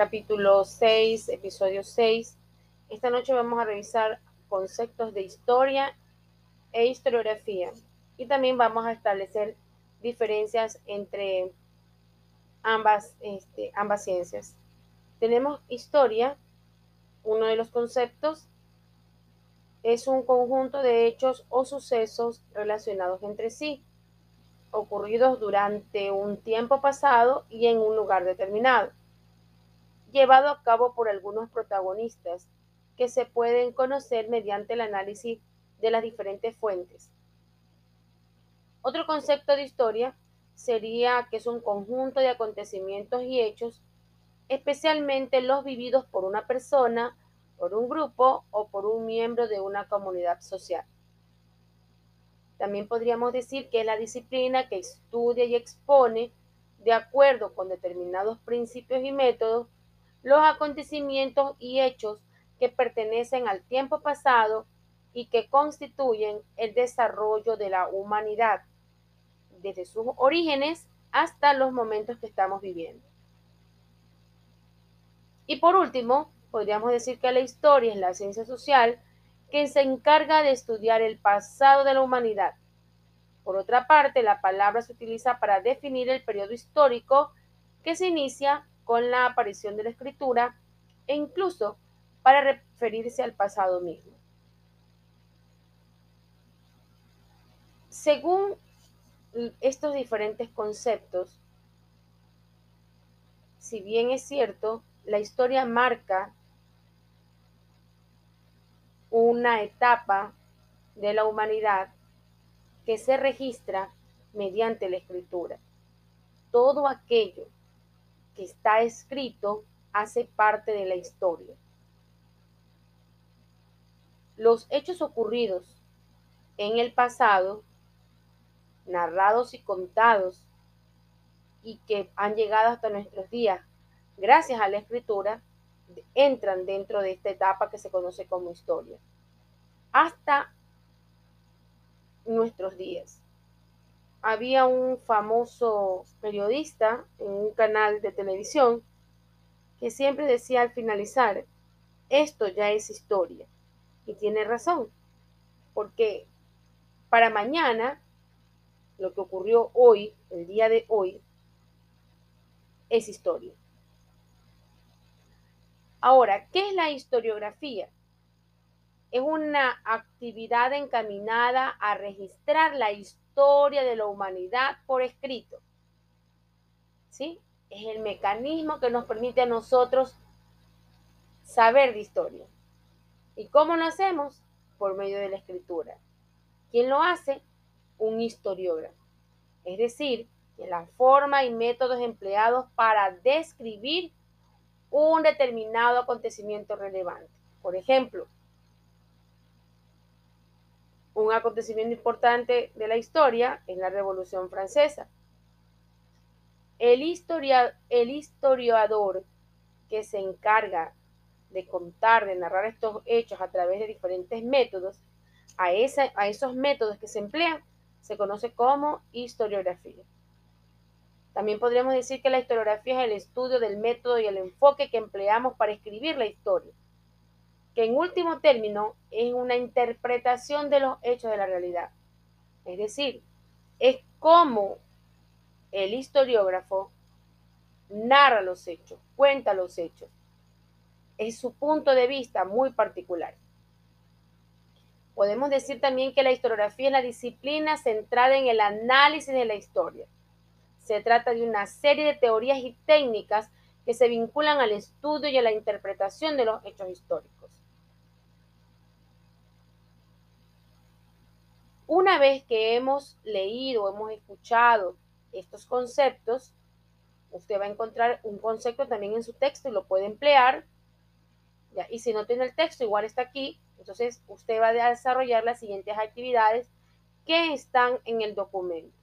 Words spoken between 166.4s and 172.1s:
¿qué es la historiografía? Es una actividad encaminada a